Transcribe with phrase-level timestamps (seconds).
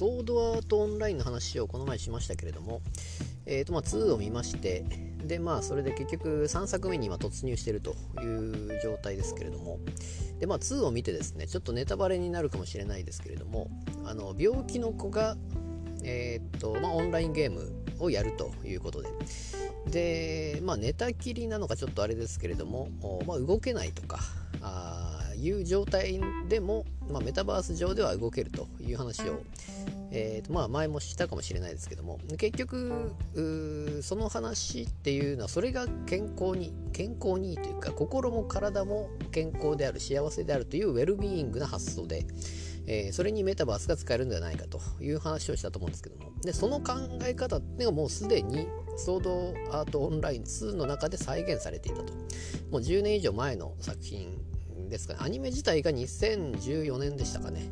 [0.00, 2.80] ソードアートオンラインの話をこの前しましたけれども、
[3.44, 4.82] えーとまあ、2を見まして
[5.26, 9.78] でまあそれで結局3作目に今突入しているという状態ですけれども
[10.38, 13.68] でまあ2を見てですねちょっとネタバレになるかもしれないですけれども
[14.06, 15.36] あの病気の子が
[16.02, 19.08] えーとまあ、オンラインゲームをやるということで
[20.54, 22.88] でまあ寝たきりなのかちょっとあれですけれども、
[23.26, 24.18] まあ、動けないとか
[24.62, 29.42] あいう状態でも、まあ、メタバース上では動けるという話を
[30.12, 33.14] えーとまあ、前もしたかもしれないですけども結局
[34.02, 42.26] その話っていうのはそれが健康に健康にいいというか心も体も健康である幸せであるというウェルビーイングな発想で、
[42.86, 52.12] えー、それにメタバースが使えるんではないかという話をしたと思うんですけどもでその考え方っていうのがもうすでにソードアートオンライン2の中で再現されていたと。
[52.70, 54.38] もう10年以上前の作品
[54.88, 55.20] ですかね。
[55.22, 57.62] アニメ自体が2014年でしたかね。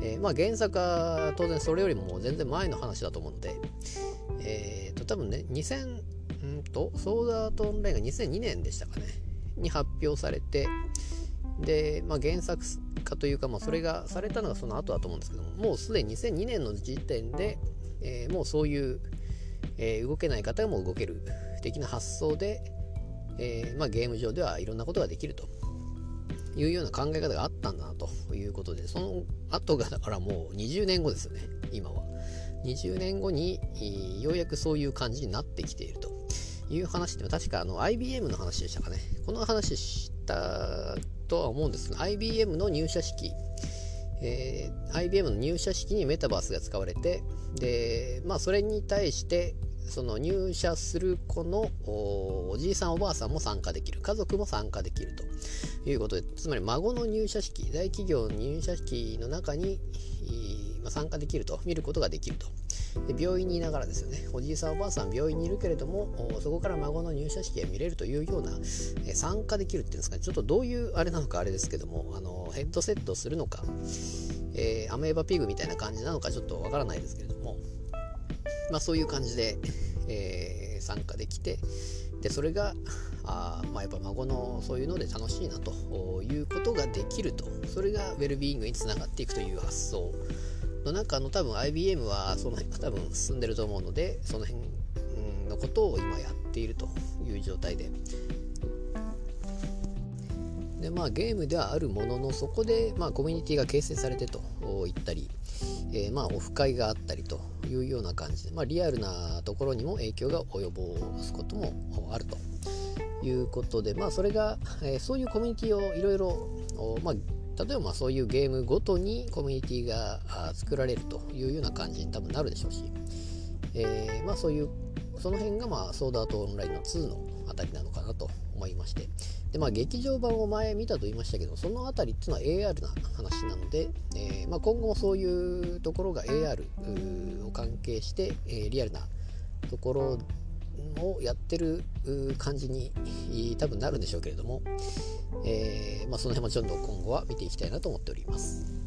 [0.00, 3.54] えー、まあ原作は当然それよりも全然前の話だと思うので、
[4.40, 6.02] えー、と多分ね2000
[6.44, 9.06] んとソーダートオンラインが2002年でしたかね
[9.56, 10.68] に発表されて
[11.60, 12.62] で、まあ、原作
[13.04, 17.58] 化というか、まあ、それがされたのがその後だと思うんですけどももうすでに2002年の時点で、
[18.02, 19.00] えー、もうそういう、
[19.78, 21.22] えー、動けない方がもう動ける
[21.62, 22.60] 的な発想で、
[23.38, 25.48] えーまあ、ゲーム上ではいろんなことができると。
[26.56, 32.02] いうような考え方があったんだなということで、その後がだからもう20年後ですよね、今は。
[32.64, 33.60] 20年後に
[34.20, 36.10] ようやくそういう感じになってきていると
[36.68, 38.98] いう話って確かあの IBM の話でしたかね。
[39.24, 40.96] この話した
[41.28, 43.32] とは思うんですが、IBM の入社式、
[44.22, 47.22] えー、IBM の入社式にメタバースが使われて、
[47.56, 49.54] で、まあそれに対して
[49.88, 54.00] その入社する子のおじいさんおばあさんも参加できる。
[54.00, 55.14] 家族も参加できる
[55.84, 59.78] ということでつまり孫の入社式大企業の入社式の中に、
[60.82, 62.46] まあ、参加できると見ることができると。
[63.06, 64.26] で病院にいながらですよね。
[64.32, 66.08] おじいさんおばあさん病院にいるけれども
[66.40, 68.58] そこから孫の入社式が見れるというような、
[69.06, 70.22] え参加できるっていうんですかね。
[70.22, 73.64] ちょっとどういうあれなのかあれですけどもあのヘッドセットするのか、
[74.54, 77.35] えー、アメーバピグみたいな感じなのかちょっとわからないですけれども。
[78.70, 79.58] まあそういう感じで、
[80.08, 81.58] えー、参加できて
[82.22, 82.74] でそれが
[83.28, 85.72] あまあ、やっぱ孫のそういうので楽しいなと
[86.22, 87.44] いうことができると。
[87.66, 90.14] それがウェルビーイングにつながっていくという発想
[90.84, 94.64] の中の多分 IBM はその辺が多分進んでると思うのでその辺
[95.48, 96.88] のことを今やっていると
[97.26, 97.90] いう状態で
[100.86, 104.40] でまあゲームではあるもののそこで、まあ、コミュニティが形成されてと
[104.86, 105.28] いったり、
[105.92, 112.38] えー、まあオフ会があったりというような感じで、まあ、リアルなところにも影響が及ぼすこともあると。
[113.22, 116.48] いうことで、まあ、それが、えー、そういうコミュニティをいろいろ、
[117.02, 120.20] まあ、例えばまあそういうゲームごとにコミュニティが
[120.54, 122.84] 作られるというような感じに多分なるでしょうし、
[123.74, 124.68] えー、まあそういう
[125.18, 127.18] その辺がまあソードアートオンラインの2の
[127.48, 129.08] あたりなのかなと思いまして
[129.52, 139.06] でまあ劇場版を前見たと言いましたけどそのあたりっていうのは AR な話なので、えーまあ、今後もそういうところが AR を関係して、えー、リアルな
[139.70, 140.18] ところ
[141.02, 141.84] をやってる
[142.38, 142.92] 感じに
[143.58, 144.62] 多分なるんでしょうけれども、
[145.44, 148.85] えー、まあ、その辺もちょっと今後は見ていきたいなと思っております。